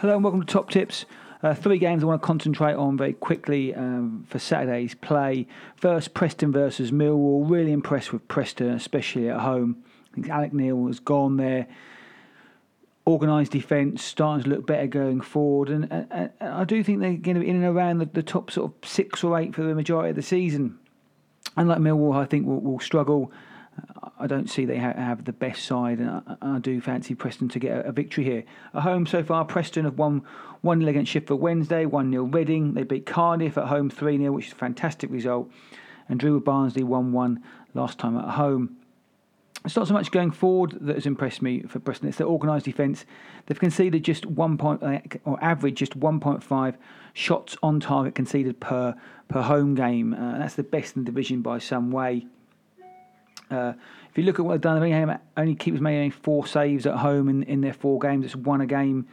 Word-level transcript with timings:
Hello 0.00 0.14
and 0.14 0.22
welcome 0.22 0.40
to 0.40 0.46
Top 0.46 0.70
Tips. 0.70 1.06
Uh, 1.42 1.54
three 1.54 1.76
games 1.76 2.04
I 2.04 2.06
want 2.06 2.22
to 2.22 2.24
concentrate 2.24 2.74
on 2.74 2.96
very 2.96 3.14
quickly 3.14 3.74
um, 3.74 4.24
for 4.28 4.38
Saturday's 4.38 4.94
play. 4.94 5.48
First, 5.74 6.14
Preston 6.14 6.52
versus 6.52 6.92
Millwall. 6.92 7.50
Really 7.50 7.72
impressed 7.72 8.12
with 8.12 8.28
Preston, 8.28 8.68
especially 8.70 9.28
at 9.28 9.40
home. 9.40 9.82
I 10.12 10.14
think 10.14 10.28
Alex 10.28 10.54
Neil 10.54 10.86
has 10.86 11.00
gone 11.00 11.36
there. 11.36 11.66
Organised 13.08 13.50
defence, 13.50 14.04
starting 14.04 14.44
to 14.44 14.50
look 14.50 14.68
better 14.68 14.86
going 14.86 15.20
forward, 15.20 15.68
and, 15.68 15.90
and, 15.90 16.06
and, 16.12 16.32
I 16.40 16.62
do 16.62 16.84
think 16.84 17.00
they're 17.00 17.14
going 17.14 17.34
to 17.34 17.40
be 17.40 17.48
in 17.48 17.56
and 17.56 17.64
around 17.64 17.98
the, 17.98 18.04
the, 18.06 18.22
top 18.22 18.52
sort 18.52 18.70
of 18.70 18.88
six 18.88 19.24
or 19.24 19.36
eight 19.36 19.52
for 19.52 19.64
the 19.64 19.74
majority 19.74 20.10
of 20.10 20.16
the 20.16 20.22
season. 20.22 20.78
Unlike 21.56 21.78
Millwall, 21.78 22.14
I 22.14 22.24
think 22.24 22.46
will, 22.46 22.60
will 22.60 22.78
struggle. 22.78 23.32
I 24.20 24.26
don't 24.26 24.50
see 24.50 24.64
they 24.64 24.76
have 24.76 25.24
the 25.24 25.32
best 25.32 25.64
side, 25.64 25.98
and 25.98 26.22
I, 26.42 26.58
do 26.58 26.80
fancy 26.80 27.14
Preston 27.14 27.48
to 27.50 27.58
get 27.58 27.86
a, 27.86 27.92
victory 27.92 28.24
here. 28.24 28.44
At 28.74 28.82
home 28.82 29.06
so 29.06 29.22
far, 29.22 29.44
Preston 29.44 29.84
have 29.84 29.98
won 29.98 30.22
1 30.62 30.80
0 30.80 30.90
against 30.90 31.12
Sheffield 31.12 31.40
Wednesday, 31.40 31.86
1 31.86 32.10
0 32.10 32.24
Reading. 32.24 32.74
They 32.74 32.82
beat 32.82 33.06
Cardiff 33.06 33.56
at 33.56 33.68
home 33.68 33.90
3 33.90 34.18
0, 34.18 34.32
which 34.32 34.46
is 34.46 34.52
a 34.52 34.56
fantastic 34.56 35.10
result, 35.10 35.50
and 36.08 36.18
drew 36.18 36.34
with 36.34 36.44
Barnsley 36.44 36.82
1 36.82 37.12
1 37.12 37.42
last 37.74 37.98
time 37.98 38.16
at 38.16 38.30
home. 38.30 38.76
It's 39.64 39.76
not 39.76 39.88
so 39.88 39.94
much 39.94 40.10
going 40.10 40.30
forward 40.30 40.78
that 40.80 40.94
has 40.94 41.06
impressed 41.06 41.42
me 41.42 41.62
for 41.62 41.78
Preston. 41.78 42.08
It's 42.08 42.18
their 42.18 42.26
organised 42.26 42.64
defence. 42.64 43.04
They've 43.46 43.58
conceded 43.58 44.04
just 44.04 44.24
one 44.24 44.56
point, 44.56 44.82
uh, 44.82 45.00
or 45.24 45.42
average 45.42 45.76
just 45.76 45.98
1.5 45.98 46.76
shots 47.12 47.56
on 47.62 47.80
target 47.80 48.14
conceded 48.14 48.60
per 48.60 48.94
per 49.28 49.42
home 49.42 49.74
game. 49.74 50.14
Uh, 50.14 50.38
that's 50.38 50.54
the 50.54 50.62
best 50.62 50.96
in 50.96 51.04
the 51.04 51.06
division 51.06 51.42
by 51.42 51.58
some 51.58 51.90
way. 51.90 52.26
Uh, 53.50 53.72
if 54.10 54.16
you 54.18 54.24
look 54.24 54.38
at 54.38 54.44
what 54.44 54.52
they've 54.52 54.60
done, 54.60 54.80
they 54.80 55.16
only 55.36 55.54
keepers 55.54 55.80
made 55.80 56.14
four 56.14 56.46
saves 56.46 56.86
at 56.86 56.96
home 56.96 57.28
in, 57.28 57.42
in 57.44 57.60
their 57.60 57.72
four 57.72 57.98
games. 57.98 58.24
It's 58.24 58.36
one 58.36 58.60
a 58.60 58.66
game. 58.66 59.06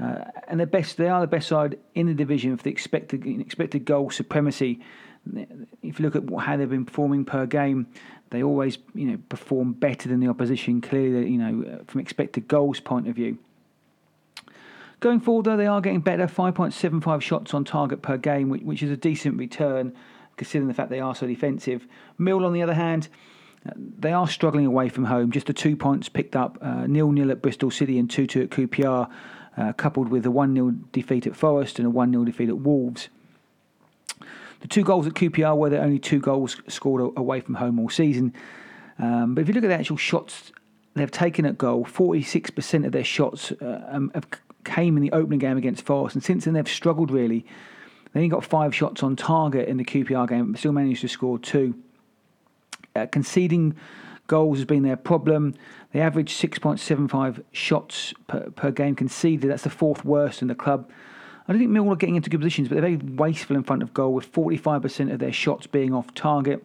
Uh, 0.00 0.24
and 0.46 0.60
the 0.60 0.66
best, 0.66 0.96
they 0.96 1.08
are 1.08 1.20
the 1.20 1.26
best 1.26 1.48
side 1.48 1.78
in 1.94 2.06
the 2.06 2.14
division 2.14 2.56
for 2.56 2.62
the 2.62 2.70
expected 2.70 3.26
expected 3.26 3.84
goal 3.84 4.10
supremacy. 4.10 4.80
If 5.82 5.98
you 5.98 6.08
look 6.08 6.14
at 6.14 6.22
how 6.40 6.56
they've 6.56 6.70
been 6.70 6.84
performing 6.84 7.24
per 7.24 7.46
game, 7.46 7.88
they 8.30 8.42
always 8.42 8.78
you 8.94 9.06
know 9.06 9.18
perform 9.28 9.72
better 9.72 10.08
than 10.08 10.20
the 10.20 10.28
opposition. 10.28 10.80
Clearly, 10.80 11.28
you 11.28 11.38
know 11.38 11.80
from 11.88 12.00
expected 12.00 12.46
goals 12.46 12.78
point 12.78 13.08
of 13.08 13.16
view. 13.16 13.38
Going 15.00 15.20
forward, 15.20 15.46
though, 15.46 15.56
they 15.56 15.66
are 15.66 15.80
getting 15.80 16.00
better. 16.00 16.26
5.75 16.26 17.20
shots 17.20 17.54
on 17.54 17.64
target 17.64 18.02
per 18.02 18.16
game, 18.16 18.48
which, 18.48 18.62
which 18.62 18.82
is 18.82 18.90
a 18.90 18.96
decent 18.96 19.36
return 19.38 19.94
considering 20.36 20.68
the 20.68 20.74
fact 20.74 20.90
they 20.90 21.00
are 21.00 21.14
so 21.14 21.26
defensive. 21.26 21.86
Mill, 22.16 22.44
on 22.44 22.52
the 22.52 22.62
other 22.62 22.74
hand, 22.74 23.08
they 23.76 24.12
are 24.12 24.28
struggling 24.28 24.66
away 24.66 24.88
from 24.88 25.04
home. 25.04 25.30
Just 25.30 25.46
the 25.46 25.52
two 25.52 25.76
points 25.76 26.08
picked 26.08 26.36
up 26.36 26.58
uh, 26.60 26.86
nil 26.86 27.10
nil 27.10 27.30
at 27.30 27.42
Bristol 27.42 27.70
City 27.70 27.98
and 27.98 28.10
2 28.10 28.26
2 28.26 28.42
at 28.42 28.50
QPR, 28.50 29.10
uh, 29.56 29.72
coupled 29.74 30.08
with 30.08 30.24
a 30.26 30.30
1 30.30 30.54
0 30.54 30.70
defeat 30.92 31.26
at 31.26 31.36
Forest 31.36 31.78
and 31.78 31.86
a 31.86 31.90
1 31.90 32.12
0 32.12 32.24
defeat 32.24 32.48
at 32.48 32.58
Wolves. 32.58 33.08
The 34.60 34.68
two 34.68 34.82
goals 34.82 35.06
at 35.06 35.14
QPR 35.14 35.56
were 35.56 35.70
the 35.70 35.80
only 35.80 35.98
two 35.98 36.18
goals 36.18 36.60
scored 36.66 37.12
away 37.16 37.40
from 37.40 37.54
home 37.54 37.78
all 37.78 37.88
season. 37.88 38.34
Um, 38.98 39.34
but 39.34 39.42
if 39.42 39.48
you 39.48 39.54
look 39.54 39.64
at 39.64 39.68
the 39.68 39.74
actual 39.74 39.96
shots 39.96 40.52
they've 40.94 41.10
taken 41.10 41.46
at 41.46 41.56
goal, 41.56 41.84
46% 41.84 42.84
of 42.84 42.92
their 42.92 43.04
shots 43.04 43.52
uh, 43.52 43.84
um, 43.88 44.12
came 44.64 44.96
in 44.96 45.02
the 45.02 45.12
opening 45.12 45.38
game 45.38 45.56
against 45.56 45.86
Forest, 45.86 46.16
and 46.16 46.24
since 46.24 46.44
then 46.44 46.54
they've 46.54 46.68
struggled 46.68 47.10
really. 47.10 47.46
They 48.12 48.20
only 48.20 48.30
got 48.30 48.44
five 48.44 48.74
shots 48.74 49.02
on 49.02 49.16
target 49.16 49.68
in 49.68 49.76
the 49.76 49.84
QPR 49.84 50.28
game, 50.28 50.52
but 50.52 50.58
still 50.58 50.72
managed 50.72 51.02
to 51.02 51.08
score 51.08 51.38
two. 51.38 51.74
Uh, 52.98 53.06
conceding 53.06 53.76
goals 54.26 54.58
has 54.58 54.64
been 54.64 54.82
their 54.82 54.96
problem. 54.96 55.54
They 55.92 56.00
average 56.00 56.34
6.75 56.34 57.42
shots 57.52 58.14
per, 58.26 58.50
per 58.50 58.70
game 58.70 58.94
conceded. 58.94 59.50
That's 59.50 59.64
the 59.64 59.70
fourth 59.70 60.04
worst 60.04 60.42
in 60.42 60.48
the 60.48 60.54
club. 60.54 60.90
I 61.48 61.52
don't 61.52 61.60
think 61.60 61.70
Millwall 61.70 61.94
are 61.94 61.96
getting 61.96 62.16
into 62.16 62.28
good 62.28 62.40
positions, 62.40 62.68
but 62.68 62.74
they're 62.74 62.96
very 62.96 62.96
wasteful 62.96 63.56
in 63.56 63.62
front 63.62 63.82
of 63.82 63.94
goal, 63.94 64.12
with 64.12 64.30
45% 64.30 65.12
of 65.12 65.18
their 65.18 65.32
shots 65.32 65.66
being 65.66 65.94
off 65.94 66.12
target. 66.14 66.64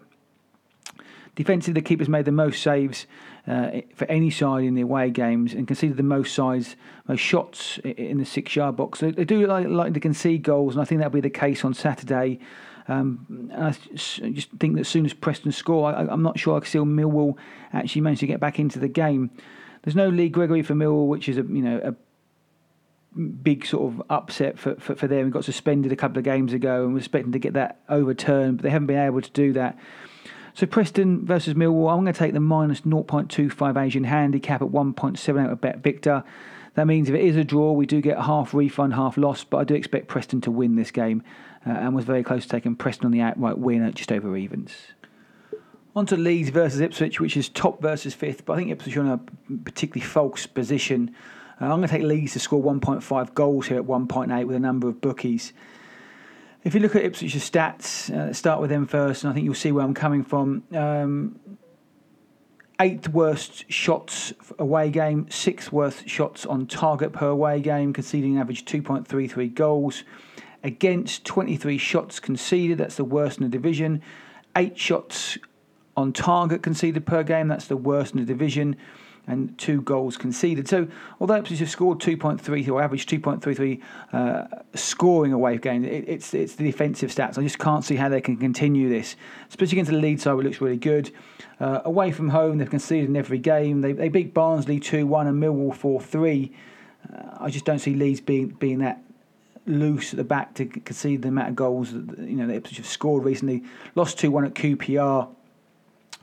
Defensively, 1.36 1.82
the 1.82 1.88
keepers 1.88 2.10
made 2.10 2.26
the 2.26 2.34
most 2.34 2.62
saves 2.62 3.08
uh, 3.48 3.82
for 3.96 4.06
any 4.06 4.30
side 4.30 4.66
in 4.66 4.76
the 4.76 4.82
away 4.82 5.10
games 5.10 5.54
and 5.54 5.68
conceded 5.68 5.98
the 5.98 6.04
most 6.04 6.36
sides, 6.36 6.76
most 7.08 7.22
shots 7.22 7.80
in 7.80 8.18
the 8.18 8.26
six-yard 8.26 8.76
box. 8.76 9.00
So 9.00 9.10
they 9.10 9.26
do 9.26 9.48
like, 9.48 9.68
like 9.68 9.94
to 9.94 10.00
concede 10.02 10.44
goals, 10.44 10.76
and 10.76 10.82
I 10.82 10.86
think 10.86 11.00
that'll 11.00 11.14
be 11.14 11.22
the 11.22 11.30
case 11.30 11.64
on 11.64 11.74
Saturday. 11.74 12.40
Um, 12.88 13.52
I 13.56 13.72
just 13.72 14.52
think 14.60 14.76
that 14.76 14.82
as 14.82 14.88
soon 14.88 15.06
as 15.06 15.14
Preston 15.14 15.52
score, 15.52 15.94
I, 15.94 16.12
am 16.12 16.22
not 16.22 16.38
sure 16.38 16.58
I 16.58 16.60
can 16.60 16.70
see 16.70 16.80
Millwall 16.80 17.38
actually 17.72 18.02
manage 18.02 18.20
to 18.20 18.28
get 18.28 18.40
back 18.40 18.60
into 18.60 18.80
the 18.80 18.90
game. 18.90 19.32
There's 19.84 19.96
no 19.96 20.10
Lee 20.10 20.30
Gregory 20.30 20.64
for 20.64 20.74
Millwall, 20.74 21.08
which 21.08 21.30
is 21.30 21.38
a 21.38 21.44
you 21.44 21.62
know 21.62 21.80
a 21.84 21.96
big 23.16 23.66
sort 23.66 23.94
of 23.94 24.04
upset 24.10 24.58
for, 24.58 24.76
for, 24.76 24.96
for 24.96 25.08
them. 25.08 25.26
He 25.26 25.32
got 25.32 25.46
suspended 25.46 25.92
a 25.92 25.96
couple 25.96 26.18
of 26.18 26.24
games 26.24 26.54
ago 26.54 26.84
and 26.84 26.94
we're 26.94 27.00
expecting 27.00 27.32
to 27.34 27.40
get 27.40 27.54
that 27.54 27.80
overturned, 27.90 28.58
but 28.58 28.64
they 28.64 28.70
haven't 28.70 28.88
been 28.88 29.00
able 29.00 29.22
to 29.22 29.32
do 29.32 29.54
that. 29.54 29.78
So 30.56 30.68
Preston 30.68 31.26
versus 31.26 31.56
Millwall, 31.56 31.92
I'm 31.92 32.04
going 32.04 32.14
to 32.14 32.14
take 32.14 32.34
the 32.34 32.40
minus 32.40 32.82
0.25 32.82 33.82
Asian 33.82 34.04
handicap 34.04 34.62
at 34.62 34.68
1.78 34.68 35.52
at 35.52 35.62
Bet 35.62 35.78
Victor. 35.80 36.24
That 36.76 36.88
means 36.88 37.08
if 37.08 37.16
it 37.16 37.22
is 37.22 37.36
a 37.36 37.44
draw, 37.44 37.72
we 37.72 37.86
do 37.86 38.02
get 38.02 38.20
half 38.20 38.54
refund, 38.54 38.96
half 38.96 39.18
loss, 39.18 39.44
but 39.44 39.58
I 39.58 39.64
do 39.64 39.76
expect 39.76 40.08
Preston 40.08 40.42
to 40.42 40.52
win 40.52 40.76
this 40.76 40.92
game 40.92 41.24
uh, 41.66 41.72
and 41.72 41.96
was 41.96 42.06
very 42.06 42.24
close 42.24 42.44
to 42.44 42.50
taking 42.50 42.76
Preston 42.76 43.06
on 43.06 43.12
the 43.12 43.22
outright 43.22 43.60
win 43.60 43.84
at 43.84 43.94
just 43.94 44.12
over 44.12 44.36
evens. 44.36 44.74
On 45.96 46.08
to 46.08 46.18
Leeds 46.18 46.50
versus 46.50 46.80
Ipswich, 46.80 47.20
which 47.20 47.38
is 47.38 47.50
top 47.50 47.80
versus 47.80 48.16
fifth, 48.16 48.46
but 48.46 48.54
I 48.54 48.58
think 48.58 48.72
Ipswich 48.72 48.98
are 48.98 49.02
in 49.02 49.08
a 49.10 49.20
particularly 49.64 50.06
false 50.06 50.48
position. 50.48 51.14
Uh, 51.62 51.66
I'm 51.66 51.78
going 51.78 51.84
to 51.84 51.88
take 51.88 52.02
Leeds 52.02 52.34
to 52.34 52.40
score 52.40 52.64
1.5 52.64 53.34
goals 53.36 53.68
here 53.68 53.78
at 53.78 53.84
1.8 53.84 54.48
with 54.48 54.56
a 54.56 54.60
number 54.60 54.88
of 54.88 55.00
bookies. 55.00 55.54
If 56.64 56.74
you 56.74 56.80
look 56.80 56.96
at 56.96 57.04
Ipswich's 57.04 57.48
stats, 57.48 58.10
uh, 58.12 58.34
start 58.34 58.62
with 58.62 58.72
them 58.72 58.88
first, 58.88 59.24
and 59.24 59.32
I 59.32 59.34
think 59.34 59.46
you'll 59.46 59.54
see 59.54 59.72
where 59.72 59.84
I'm 59.84 59.94
coming 59.94 60.24
from. 60.24 60.64
Um, 60.74 61.40
eighth 62.80 63.10
worst 63.10 63.72
shots 63.72 64.34
away 64.58 64.90
game, 64.90 65.30
sixth 65.30 65.72
worst 65.72 66.08
shots 66.08 66.46
on 66.46 66.68
target 66.68 67.14
per 67.14 67.28
away 67.28 67.62
game, 67.62 67.94
conceding 67.94 68.38
average 68.38 68.66
2.33 68.66 69.54
goals 69.54 70.04
against 70.64 71.26
23 71.26 71.78
shots 71.78 72.20
conceded. 72.20 72.78
That's 72.78 72.96
the 72.96 73.04
worst 73.04 73.40
in 73.40 73.44
the 73.44 73.50
division. 73.50 74.02
Eight 74.56 74.78
shots 74.78 75.38
on 75.96 76.14
target 76.14 76.64
conceded 76.64 77.06
per 77.06 77.24
game. 77.24 77.48
That's 77.48 77.68
the 77.68 77.78
worst 77.78 78.14
in 78.14 78.20
the 78.20 78.26
division. 78.26 78.78
And 79.26 79.58
two 79.58 79.82
goals 79.82 80.18
conceded. 80.18 80.68
So, 80.68 80.86
although 81.22 81.38
Ipswich 81.38 81.60
have 81.60 81.70
scored 81.70 82.00
2.3 82.00 82.68
or 82.70 82.82
average 82.82 83.06
2.33 83.06 83.82
uh, 84.12 84.48
scoring 84.74 85.32
away 85.32 85.58
game, 85.58 85.86
it, 85.86 86.04
it's 86.10 86.34
it's 86.34 86.56
the 86.56 86.66
defensive 86.66 87.10
stats. 87.10 87.38
I 87.38 87.44
just 87.44 87.58
can't 87.58 87.86
see 87.86 87.96
how 87.96 88.10
they 88.10 88.20
can 88.20 88.36
continue 88.36 88.90
this, 88.90 89.16
especially 89.48 89.76
against 89.76 89.92
the 89.92 89.98
lead 89.98 90.20
side, 90.20 90.38
it 90.40 90.44
looks 90.44 90.60
really 90.60 90.76
good. 90.76 91.10
Uh, 91.62 91.80
away 91.86 92.12
from 92.12 92.30
home, 92.30 92.58
they've 92.58 92.70
conceded 92.70 93.10
in 93.10 93.16
every 93.16 93.38
game. 93.38 93.80
They, 93.80 93.94
they 93.94 94.10
beat 94.10 94.34
Barnsley 94.34 94.82
2 94.82 95.08
1 95.08 95.28
and 95.28 95.42
Millwall 95.42 95.74
4 95.74 96.02
3. 96.02 96.52
Uh, 97.14 97.38
I 97.40 97.50
just 97.50 97.64
don't 97.64 97.80
see 97.80 97.94
Leeds 97.94 98.20
being 98.20 98.50
being 98.50 98.80
that 98.80 99.02
loose 99.66 100.14
at 100.14 100.18
the 100.18 100.24
back 100.24 100.54
to 100.56 100.66
concede 100.66 101.22
the 101.22 101.30
amount 101.30 101.50
of 101.50 101.56
goals 101.56 101.94
that 101.94 102.20
you 102.20 102.36
know 102.36 102.50
Ipswich 102.50 102.78
have 102.78 102.86
scored 102.86 103.24
recently. 103.24 103.64
Lost 103.96 104.20
two 104.20 104.32
one 104.32 104.46
at 104.46 104.54
QPR. 104.54 105.30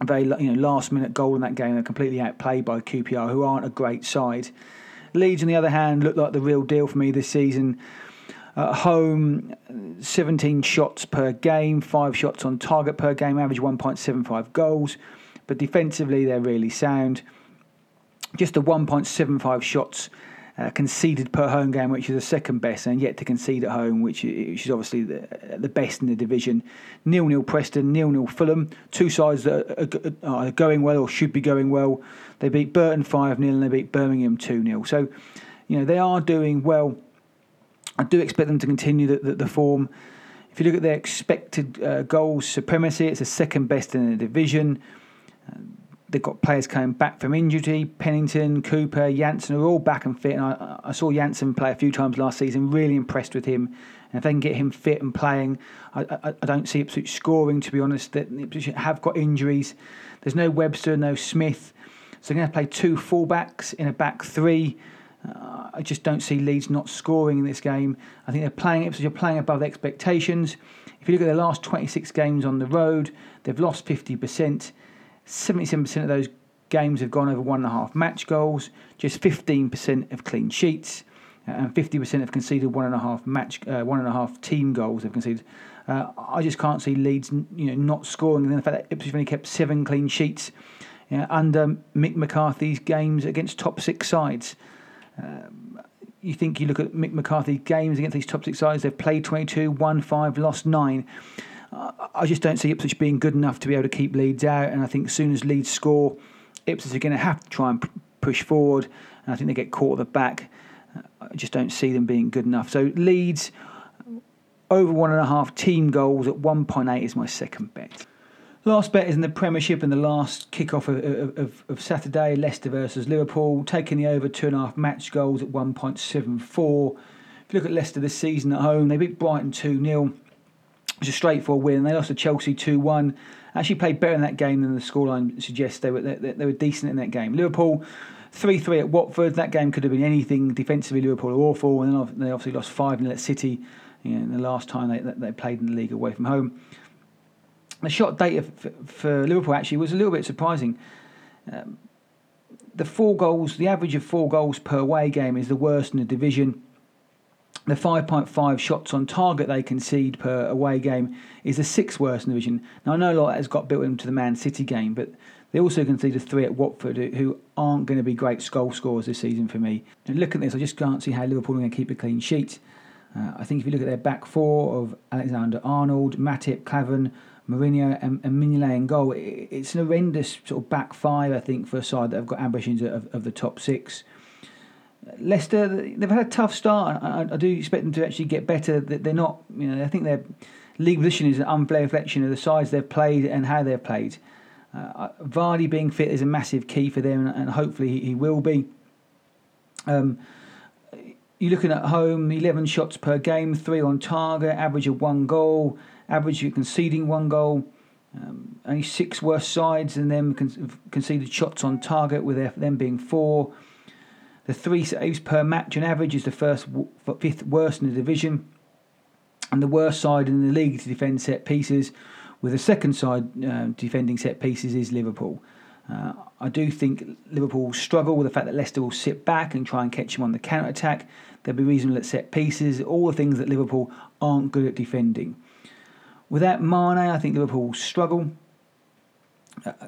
Very 0.02 0.22
you 0.22 0.52
know 0.52 0.60
last 0.60 0.92
minute 0.92 1.12
goal 1.12 1.34
in 1.34 1.42
that 1.42 1.54
game. 1.54 1.74
They're 1.74 1.82
completely 1.82 2.20
outplayed 2.20 2.64
by 2.64 2.80
QPR, 2.80 3.30
who 3.30 3.42
aren't 3.42 3.66
a 3.66 3.70
great 3.70 4.04
side. 4.04 4.48
Leeds, 5.12 5.42
on 5.42 5.48
the 5.48 5.56
other 5.56 5.70
hand, 5.70 6.04
look 6.04 6.16
like 6.16 6.32
the 6.32 6.40
real 6.40 6.62
deal 6.62 6.86
for 6.86 6.98
me 6.98 7.10
this 7.10 7.28
season. 7.28 7.78
At 8.56 8.74
home, 8.74 9.54
17 10.00 10.62
shots 10.62 11.04
per 11.04 11.32
game, 11.32 11.80
five 11.80 12.16
shots 12.16 12.44
on 12.44 12.58
target 12.58 12.96
per 12.96 13.14
game, 13.14 13.38
average 13.38 13.60
1.75 13.60 14.52
goals. 14.52 14.96
But 15.46 15.58
defensively, 15.58 16.24
they're 16.24 16.40
really 16.40 16.70
sound. 16.70 17.22
Just 18.36 18.54
the 18.54 18.62
1.75 18.62 19.62
shots 19.62 20.10
uh, 20.58 20.70
conceded 20.70 21.32
per 21.32 21.48
home 21.48 21.70
game, 21.70 21.90
which 21.90 22.08
is 22.10 22.14
the 22.14 22.20
second 22.20 22.58
best, 22.58 22.86
and 22.86 23.00
yet 23.00 23.16
to 23.16 23.24
concede 23.24 23.64
at 23.64 23.70
home, 23.70 24.02
which, 24.02 24.24
which 24.24 24.64
is 24.64 24.70
obviously 24.70 25.02
the, 25.02 25.56
the 25.58 25.68
best 25.68 26.02
in 26.02 26.08
the 26.08 26.16
division. 26.16 26.62
Nil 27.04 27.26
nil 27.26 27.42
Preston, 27.42 27.92
nil 27.92 28.10
nil 28.10 28.26
Fulham. 28.26 28.70
Two 28.90 29.10
sides 29.10 29.44
that 29.44 30.18
are, 30.22 30.46
are, 30.46 30.50
going 30.50 30.82
well 30.82 30.98
or 30.98 31.08
should 31.08 31.32
be 31.32 31.40
going 31.40 31.70
well. 31.70 32.02
They 32.40 32.48
beat 32.48 32.72
Burton 32.72 33.02
5 33.02 33.38
0 33.38 33.48
and 33.50 33.62
they 33.62 33.68
beat 33.68 33.92
Birmingham 33.92 34.36
2 34.36 34.64
0. 34.64 34.82
So, 34.84 35.08
you 35.68 35.78
know, 35.78 35.84
they 35.84 35.98
are 35.98 36.20
doing 36.20 36.62
well. 36.62 36.96
I 37.98 38.04
do 38.04 38.20
expect 38.20 38.48
them 38.48 38.58
to 38.58 38.66
continue 38.66 39.06
the, 39.06 39.18
the, 39.18 39.34
the 39.34 39.46
form. 39.46 39.88
If 40.52 40.58
you 40.58 40.66
look 40.66 40.74
at 40.74 40.82
their 40.82 40.94
expected 40.94 41.82
uh, 41.82 42.02
goals 42.02 42.46
supremacy, 42.46 43.06
it's 43.06 43.20
the 43.20 43.24
second 43.24 43.68
best 43.68 43.94
in 43.94 44.10
the 44.10 44.16
division. 44.16 44.82
They've 46.10 46.20
got 46.20 46.42
players 46.42 46.66
coming 46.66 46.92
back 46.92 47.20
from 47.20 47.34
injury. 47.34 47.84
Pennington, 47.84 48.62
Cooper, 48.62 49.12
Jansson 49.12 49.54
are 49.54 49.64
all 49.64 49.78
back 49.78 50.06
and 50.06 50.20
fit. 50.20 50.32
And 50.32 50.42
I, 50.42 50.80
I 50.82 50.92
saw 50.92 51.10
Jansson 51.12 51.56
play 51.56 51.70
a 51.70 51.76
few 51.76 51.92
times 51.92 52.18
last 52.18 52.38
season. 52.38 52.70
Really 52.70 52.96
impressed 52.96 53.34
with 53.34 53.44
him. 53.44 53.66
And 54.12 54.18
if 54.18 54.24
they 54.24 54.30
can 54.30 54.40
get 54.40 54.56
him 54.56 54.72
fit 54.72 55.00
and 55.00 55.14
playing, 55.14 55.58
I, 55.94 56.02
I, 56.22 56.34
I 56.42 56.46
don't 56.46 56.68
see 56.68 56.80
Ipswich 56.80 57.12
scoring. 57.12 57.60
To 57.60 57.70
be 57.70 57.78
honest, 57.78 58.12
that 58.12 58.32
Ipswich 58.32 58.66
have 58.66 59.00
got 59.00 59.16
injuries. 59.16 59.74
There's 60.22 60.34
no 60.34 60.50
Webster, 60.50 60.96
no 60.96 61.14
Smith, 61.14 61.72
so 62.20 62.34
they're 62.34 62.42
going 62.42 62.48
to 62.48 62.52
play 62.52 62.66
two 62.66 62.96
fullbacks 62.96 63.72
in 63.74 63.86
a 63.86 63.92
back 63.92 64.24
three. 64.24 64.76
Uh, 65.26 65.70
I 65.74 65.82
just 65.82 66.02
don't 66.02 66.20
see 66.20 66.38
Leeds 66.38 66.70
not 66.70 66.88
scoring 66.88 67.38
in 67.38 67.44
this 67.44 67.60
game. 67.60 67.96
I 68.26 68.32
think 68.32 68.42
they're 68.42 68.50
playing 68.50 68.84
Ipswich 68.84 69.06
are 69.06 69.10
playing 69.10 69.38
above 69.38 69.62
expectations. 69.62 70.56
If 71.00 71.08
you 71.08 71.12
look 71.12 71.22
at 71.22 71.26
their 71.26 71.34
last 71.34 71.62
26 71.62 72.10
games 72.12 72.44
on 72.44 72.58
the 72.58 72.66
road, 72.66 73.14
they've 73.44 73.58
lost 73.58 73.86
50%. 73.86 74.72
77% 75.30 76.02
of 76.02 76.08
those 76.08 76.28
games 76.68 77.00
have 77.00 77.10
gone 77.10 77.28
over 77.28 77.40
one 77.40 77.60
and 77.60 77.66
a 77.66 77.70
half 77.70 77.94
match 77.94 78.26
goals. 78.26 78.70
Just 78.98 79.20
15% 79.20 80.12
of 80.12 80.24
clean 80.24 80.50
sheets, 80.50 81.04
uh, 81.46 81.52
and 81.52 81.74
50% 81.74 82.20
have 82.20 82.32
conceded 82.32 82.74
one 82.74 82.84
and 82.84 82.94
a 82.94 82.98
half 82.98 83.26
match, 83.26 83.66
uh, 83.66 83.82
one 83.82 84.00
and 84.00 84.08
a 84.08 84.12
half 84.12 84.40
team 84.40 84.72
goals. 84.72 85.02
They've 85.02 85.12
conceded. 85.12 85.44
Uh, 85.88 86.08
I 86.16 86.42
just 86.42 86.58
can't 86.58 86.82
see 86.82 86.94
Leeds, 86.94 87.30
you 87.54 87.66
know, 87.66 87.74
not 87.74 88.06
scoring. 88.06 88.44
And 88.46 88.58
the 88.58 88.62
fact 88.62 88.76
that 88.76 88.86
Ipswich 88.90 89.06
have 89.06 89.14
only 89.14 89.24
kept 89.24 89.46
seven 89.46 89.84
clean 89.84 90.08
sheets 90.08 90.52
you 91.08 91.18
know, 91.18 91.26
under 91.30 91.76
Mick 91.96 92.16
McCarthy's 92.16 92.78
games 92.78 93.24
against 93.24 93.58
top 93.58 93.80
six 93.80 94.08
sides. 94.08 94.56
Um, 95.18 95.80
you 96.20 96.34
think 96.34 96.60
you 96.60 96.66
look 96.66 96.80
at 96.80 96.92
Mick 96.92 97.12
McCarthy's 97.12 97.60
games 97.64 97.98
against 97.98 98.14
these 98.14 98.26
top 98.26 98.44
six 98.44 98.58
sides, 98.58 98.82
they've 98.82 98.96
played 98.96 99.24
22, 99.24 99.70
won 99.70 100.02
5, 100.02 100.38
lost 100.38 100.66
9. 100.66 101.06
I 101.72 102.26
just 102.26 102.42
don't 102.42 102.56
see 102.56 102.70
Ipswich 102.70 102.98
being 102.98 103.18
good 103.18 103.34
enough 103.34 103.60
to 103.60 103.68
be 103.68 103.74
able 103.74 103.84
to 103.84 103.88
keep 103.88 104.14
Leeds 104.14 104.44
out. 104.44 104.70
And 104.70 104.82
I 104.82 104.86
think 104.86 105.06
as 105.06 105.12
soon 105.12 105.32
as 105.32 105.44
Leeds 105.44 105.70
score, 105.70 106.16
Ipswich 106.66 106.94
are 106.94 106.98
going 106.98 107.12
to 107.12 107.18
have 107.18 107.42
to 107.42 107.48
try 107.48 107.70
and 107.70 107.88
push 108.20 108.42
forward. 108.42 108.86
And 109.24 109.32
I 109.32 109.36
think 109.36 109.48
they 109.48 109.54
get 109.54 109.70
caught 109.70 109.98
at 109.98 109.98
the 109.98 110.10
back. 110.10 110.50
Uh, 110.96 111.02
I 111.20 111.34
just 111.36 111.52
don't 111.52 111.70
see 111.70 111.92
them 111.92 112.06
being 112.06 112.30
good 112.30 112.44
enough. 112.44 112.70
So 112.70 112.92
Leeds 112.96 113.52
over 114.70 114.92
one 114.92 115.10
and 115.10 115.20
a 115.20 115.26
half 115.26 115.54
team 115.54 115.90
goals 115.90 116.26
at 116.26 116.34
1.8 116.34 117.02
is 117.02 117.16
my 117.16 117.26
second 117.26 117.74
bet. 117.74 118.06
Last 118.64 118.92
bet 118.92 119.08
is 119.08 119.14
in 119.14 119.22
the 119.22 119.28
Premiership 119.28 119.82
and 119.82 119.90
the 119.90 119.96
last 119.96 120.50
kick-off 120.50 120.86
of, 120.88 121.38
of, 121.38 121.64
of, 121.68 121.80
Saturday, 121.80 122.36
Leicester 122.36 122.68
versus 122.68 123.08
Liverpool, 123.08 123.64
taking 123.64 123.96
the 123.96 124.06
over 124.06 124.28
two 124.28 124.48
and 124.48 124.54
a 124.54 124.58
half 124.58 124.76
match 124.76 125.12
goals 125.12 125.42
at 125.42 125.48
1.74. 125.48 126.98
If 127.48 127.54
you 127.54 127.58
look 127.58 127.64
at 127.64 127.72
Leicester 127.72 128.00
this 128.00 128.14
season 128.14 128.52
at 128.52 128.60
home, 128.60 128.88
they 128.88 128.98
beat 128.98 129.18
Brighton 129.18 129.50
2 129.50 129.82
0. 129.82 130.12
It 131.00 131.06
was 131.06 131.08
a 131.08 131.12
straightforward 131.12 131.64
win. 131.64 131.82
They 131.82 131.92
lost 131.92 132.08
to 132.08 132.14
Chelsea 132.14 132.54
2 132.54 132.78
1. 132.78 133.16
Actually 133.54 133.74
played 133.76 133.98
better 134.00 134.14
in 134.14 134.20
that 134.20 134.36
game 134.36 134.62
than 134.62 134.74
the 134.74 134.80
scoreline 134.80 135.42
suggests. 135.42 135.80
They 135.80 135.90
were, 135.90 136.02
they, 136.02 136.32
they 136.32 136.44
were 136.44 136.52
decent 136.52 136.90
in 136.90 136.96
that 136.96 137.10
game. 137.10 137.34
Liverpool 137.34 137.84
3 138.32 138.58
3 138.58 138.80
at 138.80 138.88
Watford. 138.90 139.34
That 139.34 139.50
game 139.50 139.72
could 139.72 139.82
have 139.84 139.92
been 139.92 140.04
anything. 140.04 140.54
Defensively, 140.54 141.00
Liverpool 141.00 141.30
are 141.30 141.40
awful. 141.40 141.82
And 141.82 141.92
then 141.92 142.18
they 142.18 142.30
obviously 142.30 142.52
lost 142.52 142.70
5 142.70 143.00
0 143.00 143.10
at 143.10 143.20
City 143.20 143.60
you 144.02 144.12
know, 144.12 144.36
the 144.36 144.42
last 144.42 144.68
time 144.68 144.88
they, 144.88 144.98
they 144.98 145.32
played 145.32 145.60
in 145.60 145.66
the 145.66 145.72
league 145.72 145.92
away 145.92 146.12
from 146.12 146.24
home 146.24 146.58
the 147.82 147.88
shot 147.88 148.18
data 148.18 148.42
for, 148.86 149.26
Liverpool 149.26 149.54
actually 149.54 149.78
was 149.78 149.92
a 149.92 149.96
little 149.96 150.12
bit 150.12 150.24
surprising. 150.24 150.78
Um, 151.50 151.78
the 152.74 152.84
four 152.84 153.16
goals, 153.16 153.56
the 153.56 153.68
average 153.68 153.94
of 153.94 154.04
four 154.04 154.28
goals 154.28 154.58
per 154.58 154.78
away 154.78 155.10
game 155.10 155.36
is 155.36 155.48
the 155.48 155.56
worst 155.56 155.92
in 155.92 155.98
the 155.98 156.04
division. 156.04 156.62
The 157.66 157.74
5.5 157.74 158.58
shots 158.58 158.94
on 158.94 159.06
target 159.06 159.46
they 159.48 159.62
concede 159.62 160.18
per 160.18 160.46
away 160.46 160.78
game 160.78 161.16
is 161.44 161.58
the 161.58 161.64
sixth 161.64 162.00
worst 162.00 162.26
in 162.26 162.32
the 162.32 162.34
division. 162.34 162.62
Now, 162.84 162.94
I 162.94 162.96
know 162.96 163.12
a 163.12 163.20
lot 163.20 163.34
has 163.36 163.48
got 163.48 163.68
built 163.68 163.84
into 163.84 164.06
the 164.06 164.12
Man 164.12 164.34
City 164.34 164.64
game, 164.64 164.94
but 164.94 165.10
they 165.52 165.60
also 165.60 165.84
concede 165.84 166.12
conceded 166.12 166.28
three 166.28 166.44
at 166.44 166.54
Watford, 166.54 166.96
who 166.96 167.38
aren't 167.56 167.86
going 167.86 167.98
to 167.98 168.04
be 168.04 168.14
great 168.14 168.48
goal 168.50 168.72
scorers 168.72 169.06
this 169.06 169.18
season 169.18 169.46
for 169.46 169.58
me. 169.58 169.84
And 170.06 170.18
look 170.18 170.34
at 170.34 170.40
this, 170.40 170.54
I 170.54 170.58
just 170.58 170.76
can't 170.76 171.02
see 171.02 171.10
how 171.10 171.24
Liverpool 171.24 171.56
are 171.56 171.58
going 171.58 171.70
to 171.70 171.76
keep 171.76 171.90
a 171.90 171.94
clean 171.94 172.20
sheet. 172.20 172.58
Uh, 173.16 173.32
I 173.36 173.44
think 173.44 173.60
if 173.60 173.66
you 173.66 173.72
look 173.72 173.82
at 173.82 173.88
their 173.88 173.96
back 173.96 174.24
four 174.24 174.82
of 174.82 174.96
Alexander 175.12 175.60
Arnold, 175.64 176.16
Matip, 176.16 176.64
Klavan, 176.64 177.12
Moreno 177.50 177.98
and, 178.00 178.20
and 178.22 178.42
Mignolet 178.42 178.76
in 178.76 178.86
goal. 178.86 179.12
It, 179.12 179.48
it's 179.50 179.74
an 179.74 179.84
horrendous 179.84 180.38
sort 180.44 180.64
of 180.64 180.70
back 180.70 180.94
five, 180.94 181.32
I 181.32 181.40
think, 181.40 181.66
for 181.66 181.76
a 181.76 181.82
side 181.82 182.12
that 182.12 182.16
have 182.16 182.26
got 182.26 182.40
ambitions 182.40 182.80
of, 182.80 183.12
of 183.12 183.24
the 183.24 183.32
top 183.32 183.58
six. 183.58 184.04
Leicester, 185.18 185.68
they've 185.68 186.10
had 186.10 186.26
a 186.26 186.30
tough 186.30 186.54
start. 186.54 187.02
I, 187.02 187.26
I, 187.32 187.36
do 187.36 187.48
expect 187.48 187.84
them 187.84 187.92
to 187.92 188.04
actually 188.04 188.26
get 188.26 188.46
better. 188.46 188.80
They're 188.80 189.12
not, 189.12 189.42
you 189.56 189.68
know, 189.68 189.84
I 189.84 189.88
think 189.88 190.04
their 190.04 190.22
league 190.78 190.98
position 190.98 191.26
is 191.26 191.38
an 191.38 191.44
unfair 191.44 191.82
reflection 191.82 192.24
of 192.24 192.30
the 192.30 192.36
sides 192.36 192.70
they've 192.70 192.88
played 192.88 193.24
and 193.24 193.46
how 193.46 193.62
they've 193.62 193.82
played. 193.82 194.16
Uh, 194.74 195.08
Vardy 195.22 195.68
being 195.68 195.90
fit 195.90 196.08
is 196.08 196.22
a 196.22 196.26
massive 196.26 196.66
key 196.66 196.90
for 196.90 197.00
them, 197.00 197.26
and 197.26 197.50
hopefully 197.50 198.00
he, 198.00 198.14
will 198.14 198.40
be. 198.40 198.66
Um, 199.86 200.18
you're 201.38 201.50
looking 201.50 201.72
at 201.72 201.86
home, 201.86 202.30
11 202.30 202.66
shots 202.66 202.96
per 202.96 203.18
game, 203.18 203.54
three 203.54 203.80
on 203.80 203.98
target, 203.98 204.50
average 204.50 204.86
of 204.86 205.00
one 205.00 205.26
goal 205.26 205.78
average 206.10 206.42
you're 206.42 206.50
conceding 206.50 207.06
one 207.06 207.28
goal. 207.28 207.64
Um, 208.14 208.58
only 208.66 208.82
six 208.82 209.22
worse 209.22 209.46
sides 209.46 209.94
than 209.94 210.08
them 210.08 210.34
con- 210.34 210.78
conceded 210.90 211.32
shots 211.32 211.62
on 211.62 211.80
target, 211.80 212.24
with 212.24 212.54
them 212.56 212.76
being 212.76 212.98
four. 212.98 213.52
The 214.50 214.54
three 214.54 214.82
saves 214.82 215.20
per 215.20 215.44
match 215.44 215.76
on 215.76 215.84
average 215.84 216.12
is 216.12 216.24
the 216.24 216.32
first 216.32 216.66
fifth 217.20 217.44
worst 217.44 217.82
in 217.82 217.88
the 217.88 217.94
division, 217.94 218.48
and 219.52 219.62
the 219.62 219.68
worst 219.68 220.00
side 220.00 220.26
in 220.26 220.44
the 220.44 220.52
league 220.52 220.80
to 220.80 220.88
defend 220.88 221.22
set 221.22 221.44
pieces, 221.44 221.92
with 222.42 222.50
the 222.50 222.58
second 222.58 222.94
side 222.94 223.44
uh, 223.44 223.66
defending 223.76 224.18
set 224.18 224.40
pieces 224.40 224.74
is 224.74 224.90
Liverpool. 224.90 225.40
Uh, 225.88 226.14
I 226.40 226.48
do 226.48 226.68
think 226.68 227.16
Liverpool 227.30 227.66
will 227.66 227.72
struggle 227.72 228.16
with 228.16 228.26
the 228.26 228.32
fact 228.32 228.46
that 228.46 228.56
Leicester 228.56 228.82
will 228.82 228.90
sit 228.90 229.24
back 229.24 229.54
and 229.54 229.64
try 229.64 229.84
and 229.84 229.92
catch 229.92 230.14
them 230.14 230.24
on 230.24 230.32
the 230.32 230.38
counter 230.40 230.70
attack. 230.70 231.08
They'll 231.44 231.54
be 231.54 231.62
reasonable 231.62 231.98
at 231.98 232.04
set 232.04 232.32
pieces, 232.32 232.80
all 232.80 233.06
the 233.06 233.12
things 233.12 233.38
that 233.38 233.48
Liverpool 233.48 233.92
aren't 234.20 234.50
good 234.50 234.66
at 234.66 234.74
defending. 234.74 235.36
Without 236.28 236.60
Mane, 236.60 236.98
I 236.98 237.20
think 237.20 237.36
Liverpool 237.36 237.68
will 237.68 237.74
struggle 237.74 238.32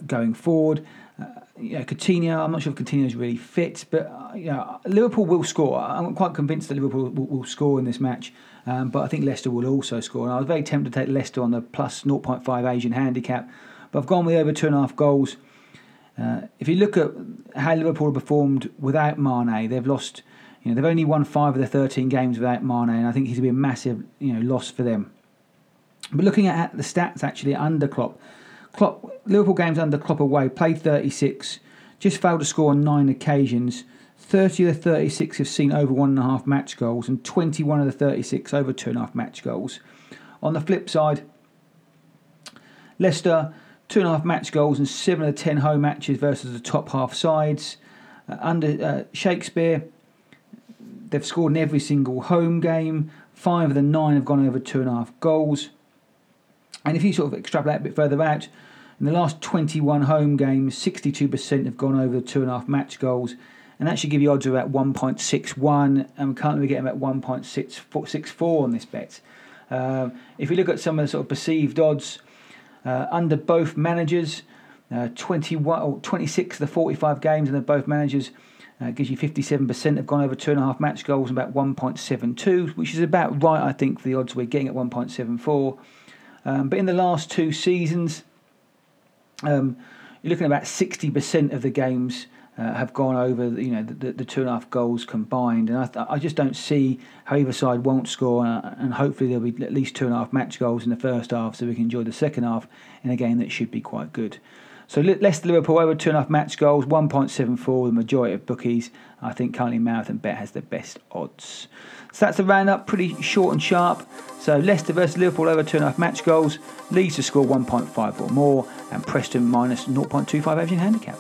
going 0.07 0.35
forward. 0.35 0.85
Uh, 1.21 1.27
you 1.59 1.79
know, 1.79 1.85
Coutinho, 1.85 2.39
I'm 2.39 2.53
not 2.53 2.63
sure 2.63 2.73
if 2.73 2.79
Coutinho 2.79 3.07
is 3.07 3.15
really 3.15 3.37
fit, 3.37 3.85
but 3.91 4.07
uh, 4.07 4.35
you 4.35 4.47
know, 4.47 4.81
Liverpool 4.87 5.27
will 5.27 5.45
score. 5.45 5.79
I'm 5.79 6.15
quite 6.15 6.35
convinced 6.35 6.69
that 6.69 6.75
Liverpool 6.75 7.11
will, 7.11 7.27
will 7.27 7.45
score 7.45 7.79
in 7.79 7.85
this 7.85 8.01
match, 8.01 8.33
um, 8.67 8.91
but 8.91 9.03
I 9.03 9.09
think 9.09 9.25
Leicester 9.25 9.51
will 9.51 9.67
also 9.67 10.01
score. 10.01 10.25
And 10.25 10.33
I 10.33 10.39
was 10.39 10.47
very 10.47 10.63
tempted 10.63 10.93
to 10.93 11.01
take 11.01 11.09
Leicester 11.09 11.43
on 11.43 11.51
the 11.51 11.61
plus 11.61 12.03
0.5 12.03 12.71
Asian 12.71 12.93
handicap, 12.93 13.49
but 13.91 13.99
I've 13.99 14.07
gone 14.07 14.25
with 14.25 14.37
over 14.37 14.53
two 14.53 14.67
and 14.67 14.75
a 14.75 14.81
half 14.81 14.97
goals. 14.97 15.37
Uh, 16.19 16.43
if 16.59 16.69
you 16.69 16.77
look 16.77 16.97
at 16.97 17.11
how 17.57 17.75
Liverpool 17.75 18.13
performed 18.13 18.71
without 18.79 19.19
Mane, 19.19 19.69
they've 19.69 19.87
lost. 19.87 20.23
You 20.63 20.71
know, 20.71 20.75
they've 20.77 20.91
only 20.91 21.05
won 21.05 21.25
five 21.25 21.55
of 21.55 21.61
the 21.61 21.67
13 21.67 22.09
games 22.09 22.39
without 22.39 22.63
Mane, 22.63 22.91
and 22.91 23.07
I 23.07 23.13
think 23.13 23.27
he's 23.27 23.41
been 23.41 23.51
a 23.51 23.55
massive, 23.55 24.05
you 24.21 24.33
know, 24.33 24.41
loss 24.41 24.71
for 24.71 24.85
them. 24.85 25.11
But 26.13 26.25
looking 26.25 26.47
at 26.47 26.77
the 26.77 26.83
stats 26.83 27.25
actually 27.25 27.55
under 27.55 27.89
Klopp, 27.89 28.21
Klopp 28.73 29.21
Liverpool 29.27 29.55
games 29.55 29.79
under 29.79 29.99
Klopp 29.99 30.21
away 30.21 30.49
played 30.49 30.81
36, 30.81 31.61
just 31.99 32.21
failed 32.21 32.41
to 32.41 32.47
score 32.47 32.71
on 32.71 32.83
nine 32.83 33.09
occasions. 33.09 33.85
30 34.19 34.69
of 34.69 34.77
the 34.77 34.83
36 34.83 35.39
have 35.39 35.49
seen 35.49 35.73
over 35.73 35.93
one 35.93 36.11
and 36.11 36.19
a 36.19 36.23
half 36.23 36.47
match 36.47 36.77
goals, 36.77 37.09
and 37.09 37.25
21 37.25 37.81
of 37.81 37.87
the 37.87 37.93
36 37.93 38.55
over 38.55 38.73
two 38.73 38.91
and 38.91 38.99
a 38.99 39.03
half 39.03 39.15
match 39.15 39.43
goals. 39.43 39.81
On 40.43 40.55
the 40.55 40.61
flip 40.61 40.89
side, 40.89 41.23
Leicester 42.99 43.53
two 43.89 44.01
and 44.01 44.09
a 44.09 44.13
half 44.13 44.25
match 44.25 44.53
goals 44.53 44.79
and 44.79 44.89
seven 44.89 45.29
of 45.29 45.35
the 45.35 45.43
ten 45.43 45.59
home 45.59 45.83
matches 45.83 46.17
versus 46.17 46.53
the 46.53 46.61
top 46.61 46.89
half 46.91 47.13
sides. 47.13 47.77
Uh, 48.29 48.37
under 48.41 48.85
uh, 48.85 49.05
Shakespeare, 49.13 49.85
they've 51.11 51.27
scored 51.27 51.53
in 51.53 51.59
every 51.59 51.79
single 51.79 52.23
home 52.23 52.61
game. 52.61 53.11
Five 53.35 53.71
of 53.71 53.75
the 53.75 53.83
nine 53.83 54.15
have 54.15 54.25
gone 54.25 54.47
over 54.47 54.59
two 54.59 54.81
and 54.81 54.89
a 54.89 54.93
half 54.93 55.13
goals. 55.21 55.69
And 56.85 56.97
if 56.97 57.05
you 57.05 57.13
sort 57.13 57.33
of 57.33 57.39
extrapolate 57.39 57.81
a 57.81 57.85
bit 57.85 57.95
further 57.95 58.21
out, 58.23 58.49
in 58.99 59.07
the 59.07 59.13
last 59.13 59.41
21 59.41 60.03
home 60.03 60.37
games, 60.37 60.77
62% 60.79 61.65
have 61.65 61.77
gone 61.77 61.99
over 61.99 62.21
two 62.21 62.43
and 62.43 62.51
a 62.51 62.59
half 62.59 62.69
match 62.69 62.99
goals. 62.99 63.35
And 63.79 63.89
that 63.89 63.99
should 63.99 64.11
give 64.11 64.23
you 64.23 64.31
odds 64.31 64.47
of 64.47 64.55
about 64.55 64.71
1.61. 64.71 66.09
And 66.17 66.29
we're 66.29 66.35
currently 66.35 66.67
getting 66.67 66.87
about 66.87 67.01
1.64 67.01 68.63
on 68.63 68.71
this 68.71 68.85
bet. 68.85 69.21
Uh, 69.71 70.11
if 70.39 70.51
you 70.51 70.57
look 70.57 70.69
at 70.69 70.79
some 70.79 70.99
of 70.99 71.05
the 71.05 71.09
sort 71.09 71.23
of 71.23 71.29
perceived 71.29 71.81
odds, 71.81 72.19
uh, 72.85 73.07
under 73.11 73.37
both 73.37 73.77
managers, 73.77 74.43
uh, 74.93 75.09
21 75.15 75.83
or 75.83 75.99
26 76.01 76.57
of 76.57 76.61
the 76.61 76.67
45 76.67 77.21
games 77.21 77.49
under 77.49 77.61
both 77.61 77.87
managers 77.87 78.31
uh, 78.81 78.91
gives 78.91 79.11
you 79.11 79.17
57% 79.17 79.97
have 79.97 80.07
gone 80.07 80.23
over 80.23 80.35
two 80.35 80.51
and 80.51 80.61
a 80.61 80.63
half 80.63 80.81
match 80.81 81.05
goals 81.05 81.31
and 81.31 81.39
about 81.39 81.55
1.72, 81.55 82.77
which 82.77 82.95
is 82.95 83.01
about 83.01 83.43
right, 83.43 83.63
I 83.63 83.73
think, 83.73 84.01
for 84.01 84.09
the 84.09 84.15
odds 84.15 84.35
we're 84.35 84.47
getting 84.47 84.69
at 84.69 84.75
1.74. 84.75 85.79
Um, 86.45 86.69
but 86.69 86.79
in 86.79 86.87
the 86.87 86.93
last 86.93 87.31
two 87.31 87.53
seasons, 87.53 88.25
um, 89.43 89.77
you're 90.23 90.31
looking 90.31 90.45
at 90.45 90.53
about 90.53 90.65
60% 90.65 91.53
of 91.53 91.63
the 91.63 91.71
games 91.71 92.27
uh, 92.59 92.75
have 92.75 92.93
gone 92.93 93.17
over, 93.17 93.49
you 93.49 93.71
know, 93.71 93.83
the, 93.83 94.13
the, 94.13 94.25
two 94.25 94.41
and 94.41 94.51
a 94.51 94.53
half 94.53 94.69
goals 94.69 95.05
combined, 95.07 95.71
and 95.71 95.79
I, 95.79 95.87
th- 95.87 96.07
I 96.09 96.19
just 96.19 96.37
don't 96.37 96.55
see 96.55 97.01
how 97.25 97.37
either 97.37 97.53
side 97.53 97.85
won't 97.85 98.09
score, 98.09 98.45
uh, 98.47 98.75
and 98.79 98.95
hopefully 98.95 99.31
there'll 99.31 99.51
be 99.51 99.65
at 99.65 99.73
least 99.73 99.97
two 99.97 100.05
and 100.05 100.15
a 100.15 100.19
half 100.19 100.33
match 100.35 100.59
goals 100.59 100.85
in 100.85 100.91
the 100.91 100.97
first 100.97 101.31
half, 101.31 101.57
so 101.57 101.67
we 101.67 101.75
can 101.75 101.85
enjoy 101.85 102.03
the 102.03 102.13
second 102.13 102.45
half 102.45 102.69
in 103.03 103.11
a 103.11 103.17
game 103.17 103.39
that 103.39 103.51
should 103.51 103.71
be 103.71 103.81
quite 103.81 104.13
good. 104.13 104.39
So 104.93 105.01
Leicester 105.01 105.49
Liverpool 105.49 105.79
over 105.79 105.95
two 105.95 106.11
and 106.11 106.19
a 106.19 106.21
half 106.21 106.29
match 106.29 106.59
goals, 106.59 106.85
1.74 106.85 107.87
the 107.87 107.93
majority 107.93 108.35
of 108.35 108.45
bookies. 108.45 108.91
I 109.23 109.33
think 109.33 109.55
currently 109.55 109.79
Marathon 109.79 110.19
Bet 110.19 110.37
has 110.37 110.51
the 110.51 110.61
best 110.61 110.99
odds. 111.11 111.67
So 112.13 112.27
that's 112.27 112.39
a 112.39 112.45
roundup, 112.45 112.87
pretty 112.87 113.15
short 113.23 113.55
and 113.55 113.63
sharp. 113.63 114.07
So 114.39 114.59
Leicester 114.59 114.93
versus 114.93 115.17
Liverpool 115.17 115.49
over 115.49 115.63
two 115.63 115.79
and 115.79 115.85
a 115.85 115.89
half 115.89 115.99
match 115.99 116.25
goals, 116.25 116.59
Leeds 116.91 117.17
to 117.17 117.23
score 117.23 117.43
1.5 117.43 118.21
or 118.21 118.29
more, 118.29 118.69
and 118.91 119.03
Preston 119.07 119.47
minus 119.47 119.87
0.25 119.87 120.47
averaging 120.47 120.81
handicap. 120.81 121.17